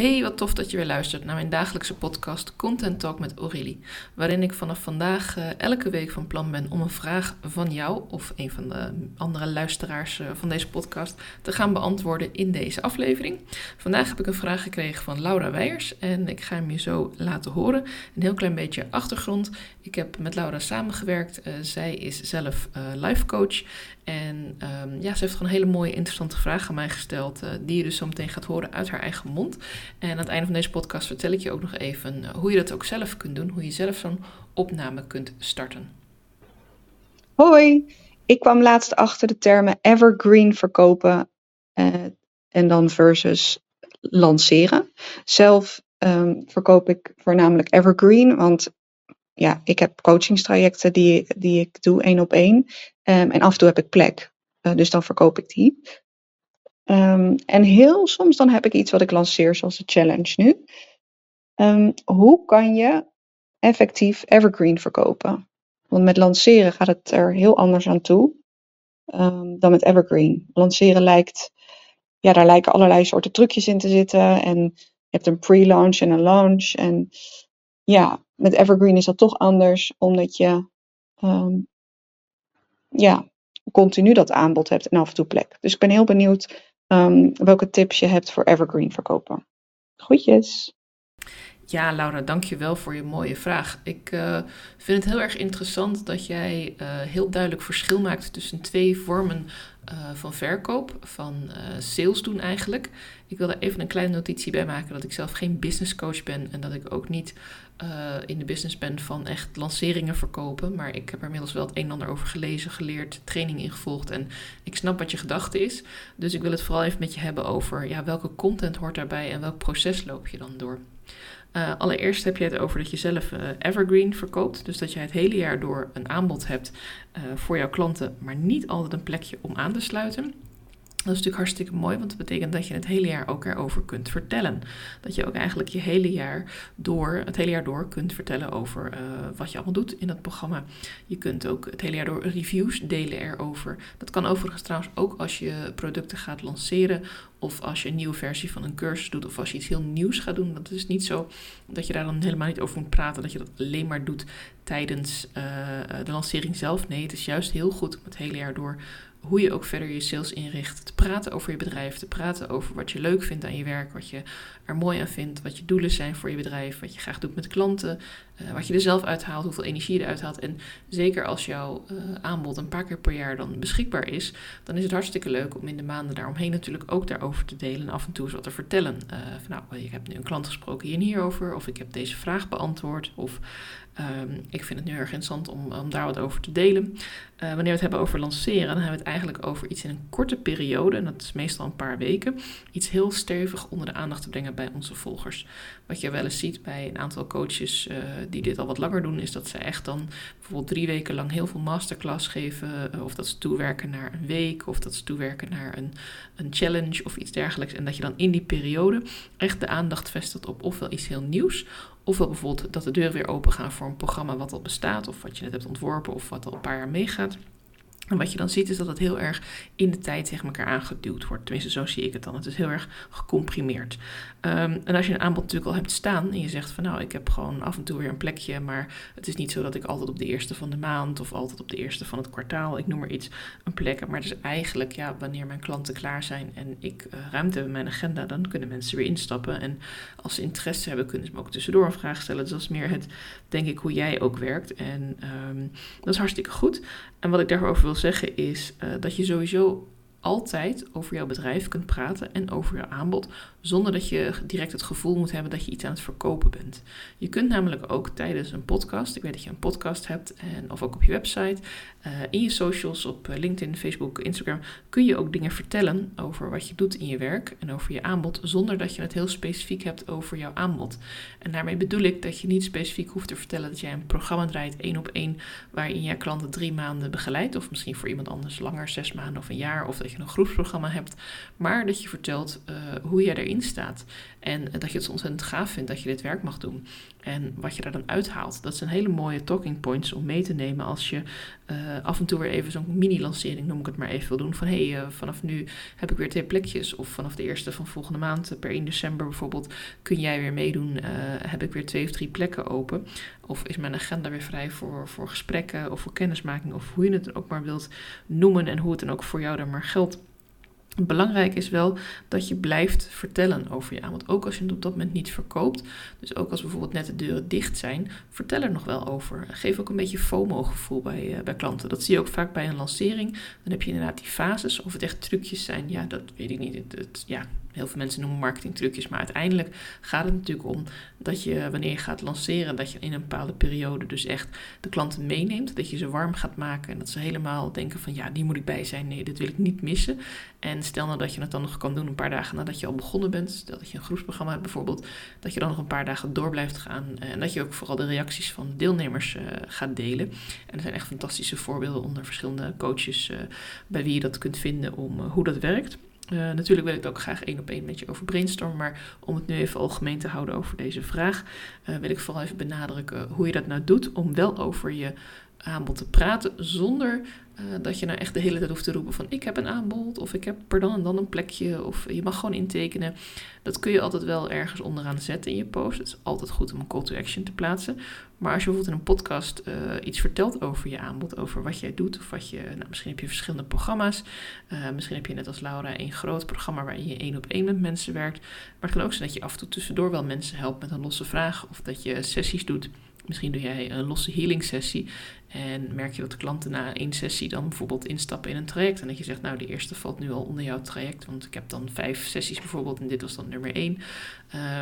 [0.00, 3.80] Hey, wat tof dat je weer luistert naar mijn dagelijkse podcast Content Talk met Aurélie.
[4.14, 8.02] Waarin ik vanaf vandaag uh, elke week van plan ben om een vraag van jou
[8.08, 12.82] of een van de andere luisteraars uh, van deze podcast te gaan beantwoorden in deze
[12.82, 13.38] aflevering.
[13.76, 17.12] Vandaag heb ik een vraag gekregen van Laura Weijers en ik ga hem je zo
[17.16, 17.82] laten horen.
[18.14, 19.50] Een heel klein beetje achtergrond.
[19.80, 21.46] Ik heb met Laura samengewerkt.
[21.46, 23.62] Uh, zij is zelf life coach
[24.04, 27.76] en um, ja, ze heeft gewoon een hele mooie, interessante vraag aan mij gesteld, die
[27.76, 29.56] je dus zo meteen gaat horen uit haar eigen mond.
[29.98, 32.50] En aan het einde van deze podcast vertel ik je ook nog even eh, hoe
[32.50, 34.24] je dat ook zelf kunt doen, hoe je zelf zo'n
[34.54, 35.92] opname kunt starten.
[37.34, 37.94] Hoi,
[38.26, 41.30] ik kwam laatst achter de termen evergreen verkopen
[41.74, 42.04] uh,
[42.48, 43.58] en dan versus
[44.00, 44.92] lanceren.
[45.24, 48.72] Zelf um, verkoop ik voornamelijk evergreen, want
[49.32, 52.56] ja, ik heb coachingstrajecten die, die ik doe één op één.
[52.56, 55.80] Um, en af en toe heb ik plek, uh, dus dan verkoop ik die.
[56.84, 60.64] Um, en heel soms dan heb ik iets wat ik lanceer, zoals de challenge nu.
[61.54, 63.04] Um, hoe kan je
[63.58, 65.48] effectief evergreen verkopen?
[65.88, 68.32] Want met lanceren gaat het er heel anders aan toe
[69.06, 70.46] um, dan met evergreen.
[70.52, 71.52] Lanceren lijkt,
[72.18, 74.42] ja, daar lijken allerlei soorten trucjes in te zitten.
[74.42, 76.72] En je hebt een pre-launch en een launch.
[76.74, 77.08] En
[77.84, 80.68] ja, met evergreen is dat toch anders, omdat je
[82.88, 83.28] ja,
[83.72, 85.56] continu dat aanbod hebt en af en toe plek.
[85.60, 89.46] Dus ik ben heel benieuwd um, welke tips je hebt voor evergreen verkopen.
[89.96, 90.72] Groetjes!
[91.70, 93.80] Ja, Laura, dankjewel voor je mooie vraag.
[93.82, 94.40] Ik uh,
[94.76, 99.46] vind het heel erg interessant dat jij uh, heel duidelijk verschil maakt tussen twee vormen
[99.92, 102.90] uh, van verkoop, van sales doen eigenlijk.
[103.26, 106.22] Ik wil daar even een kleine notitie bij maken dat ik zelf geen business coach
[106.22, 107.34] ben en dat ik ook niet
[108.26, 110.74] in de business ben van echt lanceringen verkopen.
[110.74, 114.10] Maar ik heb er inmiddels wel het een en ander over gelezen, geleerd, training ingevolgd
[114.10, 114.28] en
[114.62, 115.82] ik snap wat je gedachte is.
[116.16, 119.32] Dus ik wil het vooral even met je hebben over ja, welke content hoort daarbij
[119.32, 120.78] en welk proces loop je dan door.
[121.52, 124.64] Uh, allereerst heb je het over dat je zelf uh, evergreen verkoopt.
[124.64, 126.72] Dus dat je het hele jaar door een aanbod hebt
[127.16, 130.34] uh, voor jouw klanten, maar niet altijd een plekje om aan te sluiten.
[131.04, 133.82] Dat is natuurlijk hartstikke mooi, want dat betekent dat je het hele jaar ook erover
[133.82, 134.62] kunt vertellen.
[135.00, 138.92] Dat je ook eigenlijk je hele jaar door, het hele jaar door kunt vertellen over
[138.92, 138.98] uh,
[139.36, 140.64] wat je allemaal doet in dat programma.
[141.06, 143.76] Je kunt ook het hele jaar door reviews delen erover.
[143.98, 147.02] Dat kan overigens trouwens ook als je producten gaat lanceren
[147.38, 149.82] of als je een nieuwe versie van een cursus doet of als je iets heel
[149.82, 150.54] nieuws gaat doen.
[150.54, 151.28] Dat is niet zo
[151.66, 154.24] dat je daar dan helemaal niet over moet praten, dat je dat alleen maar doet
[154.62, 155.44] tijdens uh,
[156.04, 156.88] de lancering zelf.
[156.88, 158.76] Nee, het is juist heel goed om het hele jaar door
[159.20, 160.86] hoe je ook verder je sales inricht.
[160.86, 163.92] Te praten over je bedrijf, te praten over wat je leuk vindt aan je werk,
[163.92, 164.22] wat je
[164.64, 167.34] er mooi aan vindt, wat je doelen zijn voor je bedrijf, wat je graag doet
[167.34, 168.00] met klanten,
[168.42, 170.38] uh, wat je er zelf uithaalt, hoeveel energie je eruit haalt.
[170.38, 174.32] En zeker als jouw uh, aanbod een paar keer per jaar dan beschikbaar is,
[174.62, 177.80] dan is het hartstikke leuk om in de maanden daaromheen natuurlijk ook daarover te delen
[177.80, 178.94] en af en toe eens wat te vertellen.
[179.12, 181.92] Uh, van, nou, ik heb nu een klant gesproken hier en hierover, of ik heb
[181.92, 183.40] deze vraag beantwoord, of
[184.20, 186.96] Um, ik vind het nu erg interessant om, om daar wat over te delen.
[187.42, 189.90] Uh, wanneer we het hebben over lanceren, dan hebben we het eigenlijk over iets in
[189.90, 192.38] een korte periode, en dat is meestal een paar weken,
[192.70, 195.46] iets heel stevig onder de aandacht te brengen bij onze volgers.
[195.86, 197.96] Wat je wel eens ziet bij een aantal coaches uh,
[198.28, 200.08] die dit al wat langer doen, is dat ze echt dan
[200.38, 204.26] bijvoorbeeld drie weken lang heel veel masterclass geven, uh, of dat ze toewerken naar een
[204.26, 205.92] week, of dat ze toewerken naar een,
[206.36, 207.74] een challenge of iets dergelijks.
[207.74, 209.02] En dat je dan in die periode
[209.36, 211.66] echt de aandacht vestigt op ofwel iets heel nieuws,
[212.04, 215.22] Ofwel bijvoorbeeld dat de deuren weer open gaan voor een programma wat al bestaat, of
[215.22, 217.36] wat je net hebt ontworpen, of wat al een paar jaar meegaat.
[218.10, 219.42] En wat je dan ziet is dat het heel erg
[219.76, 221.44] in de tijd tegen elkaar aangeduwd wordt.
[221.44, 222.34] Tenminste, zo zie ik het dan.
[222.34, 223.98] Het is heel erg gecomprimeerd.
[224.40, 227.00] Um, en als je een aanbod natuurlijk al hebt staan en je zegt van nou,
[227.00, 229.74] ik heb gewoon af en toe weer een plekje, maar het is niet zo dat
[229.74, 232.30] ik altijd op de eerste van de maand of altijd op de eerste van het
[232.30, 233.28] kwartaal, ik noem maar iets,
[233.64, 237.20] een plek Maar het is eigenlijk, ja, wanneer mijn klanten klaar zijn en ik uh,
[237.32, 239.60] ruimte heb in mijn agenda, dan kunnen mensen weer instappen.
[239.60, 239.78] En
[240.22, 242.42] als ze interesse hebben, kunnen ze me ook tussendoor een vraag stellen.
[242.42, 243.06] Dus dat is meer het,
[243.48, 244.74] denk ik, hoe jij ook werkt.
[244.74, 245.16] En
[245.48, 246.80] um, dat is hartstikke goed.
[247.20, 249.88] En wat ik daarover wil zeggen is uh, dat je sowieso
[250.20, 253.28] altijd over jouw bedrijf kunt praten en over jouw aanbod,
[253.60, 256.82] zonder dat je direct het gevoel moet hebben dat je iets aan het verkopen bent.
[257.18, 260.70] Je kunt namelijk ook tijdens een podcast, ik weet dat je een podcast hebt, en,
[260.70, 261.56] of ook op je website,
[262.06, 266.50] uh, in je socials, op eh, LinkedIn, Facebook, Instagram, kun je ook dingen vertellen over
[266.50, 269.28] wat je doet in je werk en over je aanbod, zonder dat je het heel
[269.28, 270.98] specifiek hebt over jouw aanbod.
[271.38, 274.46] En daarmee bedoel ik dat je niet specifiek hoeft te vertellen dat jij een programma
[274.46, 275.36] draait, één op één,
[275.70, 279.48] waarin jij klanten drie maanden begeleidt, of misschien voor iemand anders langer, zes maanden of
[279.48, 281.14] een jaar, of dat je een groepsprogramma hebt,
[281.56, 284.04] maar dat je vertelt uh, hoe jij erin erin staat.
[284.38, 286.86] En dat je het ontzettend gaaf vindt dat je dit werk mag doen.
[287.20, 290.54] En wat je daar dan uithaalt, dat zijn hele mooie talking points om mee te
[290.54, 291.22] nemen als je
[291.70, 294.54] uh, af en toe weer even zo'n mini-lancering, noem ik het maar even, wil doen.
[294.54, 295.66] Van hé, hey, uh, vanaf nu
[295.96, 296.94] heb ik weer twee plekjes.
[296.94, 300.98] Of vanaf de eerste van volgende maand, per 1 december bijvoorbeeld, kun jij weer meedoen.
[301.46, 303.06] Heb ik weer twee of drie plekken open.
[303.46, 306.74] Of is mijn agenda weer vrij voor, voor gesprekken of voor kennismaking.
[306.74, 307.88] Of hoe je het ook maar wilt
[308.26, 310.18] noemen en hoe het dan ook voor jou dan maar geldt.
[311.06, 311.98] Belangrijk is wel
[312.28, 314.28] dat je blijft vertellen over je aanbod.
[314.28, 315.82] Ook als je het op dat moment niet verkoopt.
[316.18, 319.46] Dus ook als bijvoorbeeld net de deuren dicht zijn, vertel er nog wel over.
[319.50, 321.88] Geef ook een beetje FOMO-gevoel bij, uh, bij klanten.
[321.88, 323.32] Dat zie je ook vaak bij een lancering.
[323.62, 324.82] Dan heb je inderdaad die fases.
[324.82, 326.74] Of het echt trucjes zijn, ja, dat weet ik niet.
[326.74, 330.84] Het, ja, heel veel mensen noemen marketingtrucjes, maar uiteindelijk gaat het natuurlijk om
[331.18, 334.88] dat je wanneer je gaat lanceren, dat je in een bepaalde periode dus echt de
[334.88, 338.30] klanten meeneemt, dat je ze warm gaat maken en dat ze helemaal denken van ja,
[338.30, 340.20] die moet ik bij zijn, nee, dit wil ik niet missen.
[340.58, 342.86] En stel nou dat je het dan nog kan doen een paar dagen nadat je
[342.86, 345.06] al begonnen bent, stel dat je een groepsprogramma hebt bijvoorbeeld,
[345.40, 347.96] dat je dan nog een paar dagen door blijft gaan en dat je ook vooral
[347.96, 350.32] de reacties van deelnemers uh, gaat delen.
[350.66, 353.38] En er zijn echt fantastische voorbeelden onder verschillende coaches uh,
[353.86, 355.98] bij wie je dat kunt vinden om hoe dat werkt.
[356.30, 359.34] Natuurlijk wil ik het ook graag één op één met je over brainstormen, maar om
[359.34, 361.42] het nu even algemeen te houden over deze vraag,
[361.84, 365.12] wil ik vooral even benadrukken hoe je dat nou doet om wel over je
[365.56, 367.20] aanbod te praten zonder
[367.60, 369.68] uh, dat je nou echt de hele tijd hoeft te roepen van ik heb een
[369.68, 373.14] aanbod of ik heb per dan en dan een plekje of je mag gewoon intekenen.
[373.62, 375.98] Dat kun je altijd wel ergens onderaan zetten in je post.
[375.98, 377.98] Het is altijd goed om een call to action te plaatsen.
[378.38, 379.74] Maar als je bijvoorbeeld in een podcast uh,
[380.04, 383.20] iets vertelt over je aanbod, over wat jij doet, of wat je, nou, misschien heb
[383.20, 384.22] je verschillende programma's.
[384.72, 387.64] Uh, misschien heb je net als Laura een groot programma waarin je één op één
[387.64, 388.40] met mensen werkt.
[388.40, 390.90] Maar het kan ook zijn dat je af en toe tussendoor wel mensen helpt met
[390.90, 392.90] een losse vraag, of dat je sessies doet.
[393.30, 395.08] Misschien doe jij een losse healing sessie
[395.48, 399.00] en merk je dat de klanten na één sessie dan bijvoorbeeld instappen in een traject.
[399.00, 401.54] En dat je zegt, nou, de eerste valt nu al onder jouw traject, want ik
[401.54, 403.98] heb dan vijf sessies bijvoorbeeld en dit was dan nummer één.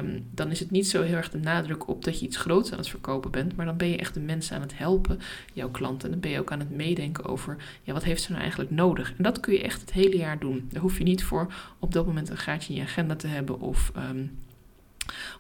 [0.03, 2.73] Um, dan is het niet zo heel erg de nadruk op dat je iets groots
[2.73, 5.21] aan het verkopen bent, maar dan ben je echt de mensen aan het helpen,
[5.53, 6.05] jouw klanten.
[6.05, 8.71] En dan ben je ook aan het meedenken over, ja, wat heeft ze nou eigenlijk
[8.71, 9.15] nodig?
[9.17, 10.69] En dat kun je echt het hele jaar doen.
[10.73, 13.61] Daar hoef je niet voor op dat moment een gaatje in je agenda te hebben
[13.61, 13.93] of...
[13.97, 14.31] Um,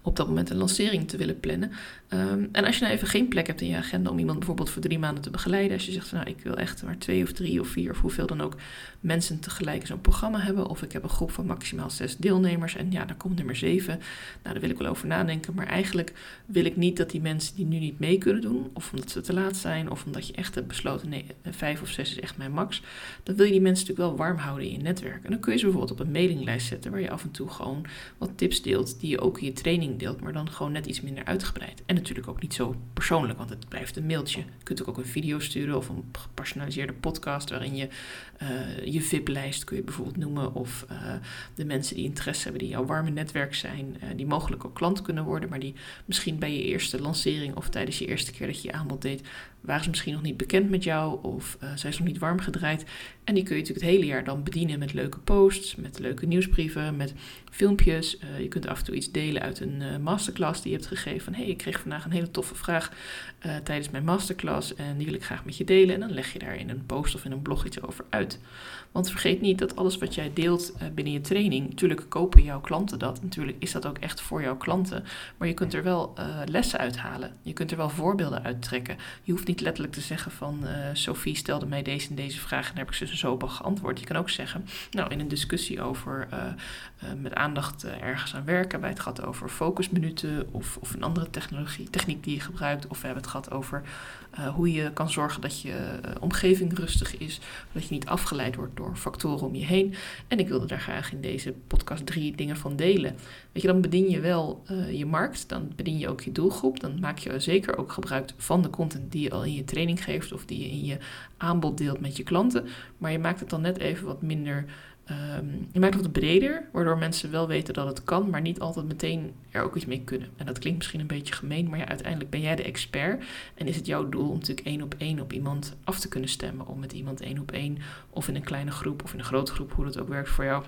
[0.02, 1.70] op dat moment een lancering te willen plannen.
[2.08, 4.70] Um, en als je nou even geen plek hebt in je agenda om iemand bijvoorbeeld
[4.70, 7.22] voor drie maanden te begeleiden, als je zegt van nou ik wil echt maar twee
[7.22, 8.56] of drie of vier of hoeveel dan ook
[9.00, 12.90] mensen tegelijk zo'n programma hebben, of ik heb een groep van maximaal zes deelnemers en
[12.90, 13.98] ja, daar komt nummer zeven,
[14.42, 16.12] nou daar wil ik wel over nadenken, maar eigenlijk
[16.46, 19.20] wil ik niet dat die mensen die nu niet mee kunnen doen, of omdat ze
[19.20, 22.36] te laat zijn, of omdat je echt hebt besloten nee, vijf of zes is echt
[22.36, 22.82] mijn max,
[23.22, 25.24] dan wil je die mensen natuurlijk wel warm houden in je netwerk.
[25.24, 27.48] En dan kun je ze bijvoorbeeld op een mailinglijst zetten waar je af en toe
[27.48, 27.86] gewoon
[28.18, 31.00] wat tips deelt die je ook in je training deelt, maar dan gewoon net iets
[31.00, 31.82] minder uitgebreid.
[31.86, 34.40] En natuurlijk ook niet zo persoonlijk, want het blijft een mailtje.
[34.40, 37.88] Je kunt ook een video sturen of een gepersonaliseerde podcast waarin je
[38.42, 40.54] uh, je VIP-lijst kun je bijvoorbeeld noemen.
[40.54, 41.12] Of uh,
[41.54, 45.02] de mensen die interesse hebben, die jouw warme netwerk zijn, uh, die mogelijk ook klant
[45.02, 48.62] kunnen worden, maar die misschien bij je eerste lancering of tijdens je eerste keer dat
[48.62, 49.28] je je aanbod deed,
[49.60, 52.84] waren ze misschien nog niet bekend met jou of zijn ze nog niet warm gedraaid.
[53.24, 56.26] En die kun je natuurlijk het hele jaar dan bedienen met leuke posts, met leuke
[56.26, 57.14] nieuwsbrieven, met
[57.50, 58.18] filmpjes.
[58.38, 61.20] Je kunt af en toe iets delen uit een uh, masterclass die je hebt gegeven.
[61.20, 62.92] Van hey, ik kreeg vandaag een hele toffe vraag
[63.62, 65.94] tijdens mijn masterclass en die wil ik graag met je delen.
[65.94, 68.40] En dan leg je daar in een post of in een blog iets over uit.
[68.92, 72.98] Want vergeet niet dat alles wat jij deelt binnen je training, natuurlijk kopen jouw klanten
[72.98, 73.22] dat.
[73.22, 75.04] Natuurlijk is dat ook echt voor jouw klanten.
[75.36, 76.14] Maar je kunt er wel
[76.44, 77.32] lessen uithalen.
[77.42, 78.96] Je kunt er wel voorbeelden uittrekken.
[79.22, 82.74] Je hoeft niet letterlijk te zeggen van Sophie stelde mij deze en deze vraag en
[82.74, 84.00] daar heb ik ze zo op geantwoord.
[84.00, 86.28] Je kan ook zeggen, nou in een discussie over
[87.16, 91.90] met aandacht ergens aan werken, wij het gehad over focusminuten of, of een andere technologie,
[91.90, 92.86] techniek die je gebruikt.
[92.86, 93.82] Of we hebben het gehad over
[94.54, 95.74] hoe je kan zorgen dat je
[96.20, 97.40] omgeving rustig is,
[97.72, 99.94] dat je niet afgeleid wordt door factoren om je heen.
[100.28, 103.16] En ik wilde daar graag in deze podcast drie dingen van delen.
[103.52, 107.00] Weet je, dan bedien je wel je markt, dan bedien je ook je doelgroep, dan
[107.00, 110.32] maak je zeker ook gebruik van de content die je al in je training geeft
[110.32, 110.98] of die je in je
[111.36, 112.66] aanbod deelt met je klanten.
[112.98, 114.64] Maar je maakt het dan net even wat minder.
[115.10, 118.86] Um, je maakt het breder, waardoor mensen wel weten dat het kan, maar niet altijd
[118.86, 120.28] meteen er ook iets mee kunnen.
[120.36, 123.24] En dat klinkt misschien een beetje gemeen, maar ja, uiteindelijk ben jij de expert.
[123.54, 126.30] En is het jouw doel om natuurlijk één op één op iemand af te kunnen
[126.30, 126.66] stemmen.
[126.66, 127.78] Om met iemand één op één,
[128.10, 130.44] of in een kleine groep, of in een grote groep, hoe dat ook werkt voor
[130.44, 130.64] jou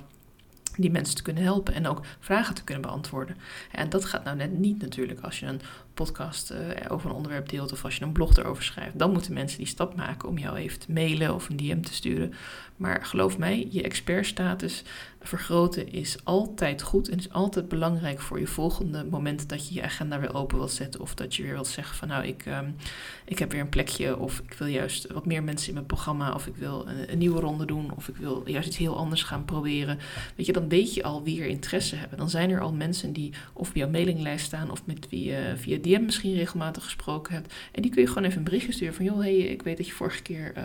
[0.76, 3.36] die mensen te kunnen helpen en ook vragen te kunnen beantwoorden.
[3.72, 5.60] En dat gaat nou net niet natuurlijk als je een
[5.94, 8.98] podcast uh, over een onderwerp deelt of als je een blog erover schrijft.
[8.98, 11.94] Dan moeten mensen die stap maken om jou even te mailen of een DM te
[11.94, 12.32] sturen.
[12.76, 14.82] Maar geloof mij, je expertstatus
[15.22, 19.82] vergroten is altijd goed en is altijd belangrijk voor je volgende moment dat je je
[19.82, 21.00] agenda weer open wilt zetten.
[21.00, 22.76] Of dat je weer wilt zeggen van nou, ik, um,
[23.24, 26.32] ik heb weer een plekje of ik wil juist wat meer mensen in mijn programma
[26.32, 29.44] of ik wil een, nieuwe ronde doen of ik wil juist iets heel anders gaan
[29.44, 29.98] proberen.
[30.36, 32.18] Weet je, dan weet je al wie er interesse hebben.
[32.18, 35.52] Dan zijn er al mensen die of op jouw mailinglijst staan of met wie je
[35.56, 37.54] via DM misschien regelmatig gesproken hebt.
[37.72, 39.86] En die kun je gewoon even een berichtje sturen van, joh, hey, ik weet dat
[39.86, 40.64] je vorige keer uh,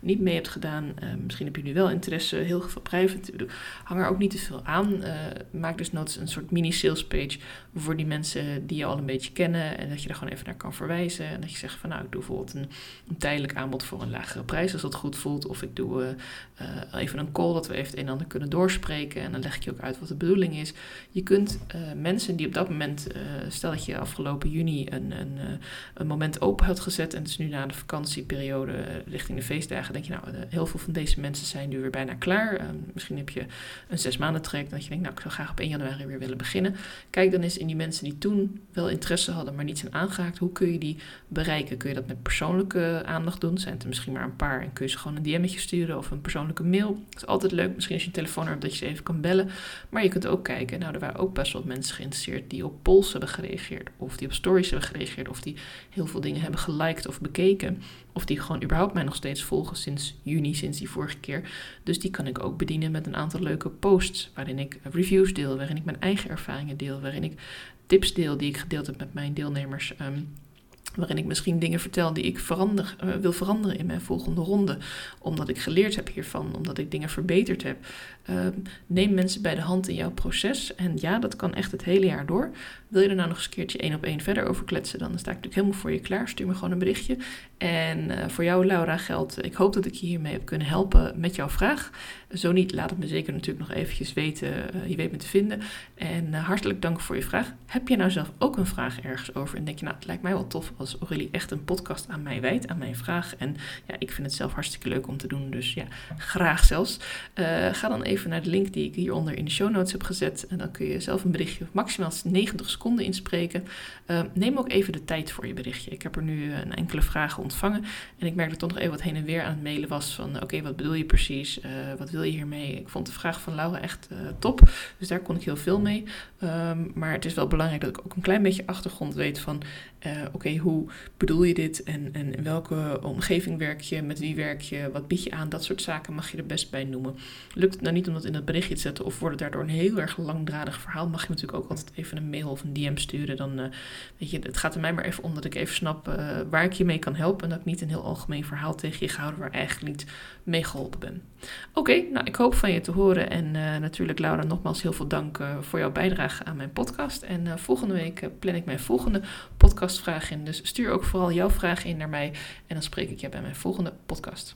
[0.00, 0.94] niet mee hebt gedaan.
[1.02, 3.46] Uh, misschien heb je nu wel interesse, heel veel private.
[3.84, 4.92] Hang er ook niet te veel aan.
[4.92, 5.14] Uh,
[5.50, 7.38] maak dus noods een soort mini sales page
[7.74, 9.78] voor die mensen die je al een beetje kennen.
[9.78, 11.26] En dat je daar gewoon even naar kan verwijzen.
[11.26, 12.70] En dat je zegt van, nou, ik doe bijvoorbeeld een,
[13.08, 15.46] een tijdelijk aanbod voor een lagere prijs als dat goed voelt.
[15.46, 16.16] Of ik doe
[16.94, 19.22] even een call dat we even het een en ander kunnen doorspreken.
[19.22, 20.72] En dan leg ik je ook uit wat de bedoeling is.
[21.10, 21.58] Je kunt
[21.96, 23.06] mensen die op dat moment,
[23.48, 25.38] stel dat je afgelopen juni een, een,
[25.94, 27.14] een moment open had gezet.
[27.14, 29.92] En is nu na de vakantieperiode richting de feestdagen.
[29.92, 32.56] Denk je, nou, heel veel van deze mensen zijn nu weer bijna klaar.
[32.56, 33.44] Ehm, misschien heb je
[33.88, 36.18] een zes maanden traject dat je denkt, nou, ik zou graag op 1 januari weer
[36.18, 36.76] willen beginnen.
[37.10, 40.38] Kijk dan eens in die mensen die toen wel interesse hadden, maar niet zijn aangehaakt.
[40.38, 40.96] Hoe kun je die
[41.28, 41.76] bereiken?
[41.76, 43.58] Kun je dat met persoonlijke aandacht doen?
[43.58, 45.98] Zijn het er misschien maar een paar en kun je ze gewoon een DM'tje sturen
[45.98, 47.02] of een persoonlijke mail?
[47.10, 47.74] Dat is altijd leuk.
[47.74, 49.50] Misschien als je een telefoon hebt dat je ze even kan bellen.
[49.88, 52.82] Maar je kunt ook kijken, nou, er waren ook best wel mensen geïnteresseerd die op
[52.82, 53.88] polls hebben gereageerd.
[53.96, 55.28] Of die op stories hebben gereageerd.
[55.28, 55.56] Of die
[55.90, 57.82] heel veel dingen hebben geliked of bekeken.
[58.12, 61.50] Of die gewoon überhaupt mij nog steeds volgen sinds juni, sinds die vorige keer.
[61.82, 64.30] Dus die kan ik ook bedienen met een aantal leuke posts.
[64.34, 67.00] Waarin ik reviews deel, waarin ik mijn eigen ervaringen deel.
[67.00, 67.40] Waarin ik
[67.86, 69.96] tips deel die ik gedeeld heb met mijn deelnemers.
[69.96, 70.20] Ehm,
[70.96, 74.78] waarin ik misschien dingen vertel die ik verander, uh, wil veranderen in mijn volgende ronde.
[75.18, 77.76] Omdat ik geleerd heb hiervan, omdat ik dingen verbeterd heb.
[78.30, 78.46] Uh,
[78.86, 80.74] neem mensen bij de hand in jouw proces.
[80.74, 82.50] En ja, dat kan echt het hele jaar door.
[82.88, 85.10] Wil je er nou nog eens een keertje één op één verder over kletsen, dan
[85.10, 86.28] sta ik natuurlijk helemaal voor je klaar.
[86.28, 87.16] Stuur me gewoon een berichtje.
[87.58, 91.20] En uh, voor jou, Laura, geldt, ik hoop dat ik je hiermee heb kunnen helpen
[91.20, 91.90] met jouw vraag.
[92.32, 94.48] Zo niet, laat het me zeker natuurlijk nog eventjes weten.
[94.48, 95.60] Uh, je weet me te vinden.
[95.94, 97.52] En hartelijk dank voor je vraag.
[97.66, 99.58] Heb je nou zelf ook een vraag ergens over?
[99.58, 102.22] En denk je, nou, het lijkt mij wel tof als Aurélie echt een podcast aan
[102.22, 103.36] mij wijdt, aan mijn vraag.
[103.36, 105.50] En ja, ik vind het zelf hartstikke leuk om te doen.
[105.50, 105.84] Dus ja,
[106.16, 106.98] graag zelfs.
[107.72, 110.46] ga dan even naar de link die ik hieronder in de show notes heb gezet.
[110.48, 113.64] En dan kun je zelf een berichtje maximaal 90 seconden inspreken.
[114.32, 115.90] neem ook even de tijd voor je berichtje.
[115.90, 117.84] Ik heb er nu een enkele vragen ontvangen.
[118.18, 120.14] En ik merk dat toch nog even wat heen en weer aan het mailen was
[120.14, 120.42] van...
[120.42, 121.58] oké, wat bedoel je precies?
[121.58, 122.76] Uh, wat wil je hiermee?
[122.76, 124.60] Ik vond de vraag van Laura echt uh, top.
[124.98, 126.04] Dus daar kon ik heel veel mee.
[126.42, 129.62] Um, maar het is wel belangrijk dat ik ook een klein beetje achtergrond weet van...
[130.06, 131.82] Uh, oké, hoe bedoel je dit?
[131.82, 134.02] En, en in welke omgeving werk je?
[134.02, 134.90] Met wie werk je?
[134.92, 135.48] Wat bied je aan?
[135.48, 137.14] Dat soort zaken mag je er best bij noemen.
[137.54, 139.04] Lukt het nou niet om dat in het berichtje te zetten...
[139.04, 141.08] of wordt het daardoor een heel erg langdradig verhaal...
[141.08, 143.36] mag je natuurlijk ook altijd even een mail of een DM sturen.
[143.36, 143.56] Dan,
[144.18, 146.06] weet je, het gaat er mij maar even om dat ik even snap
[146.50, 147.44] waar ik je mee kan helpen...
[147.44, 150.06] en dat ik niet een heel algemeen verhaal tegen je gehouden waar eigenlijk niet
[150.42, 151.22] mee geholpen ben.
[151.74, 155.38] Oké, nou ik hoop van je te horen en natuurlijk Laura nogmaals heel veel dank
[155.60, 157.22] voor jouw bijdrage aan mijn podcast.
[157.22, 159.20] En volgende week plan ik mijn volgende
[159.72, 162.32] podcastvraag in, dus stuur ook vooral jouw vragen in naar mij
[162.66, 164.54] en dan spreek ik je bij mijn volgende podcast.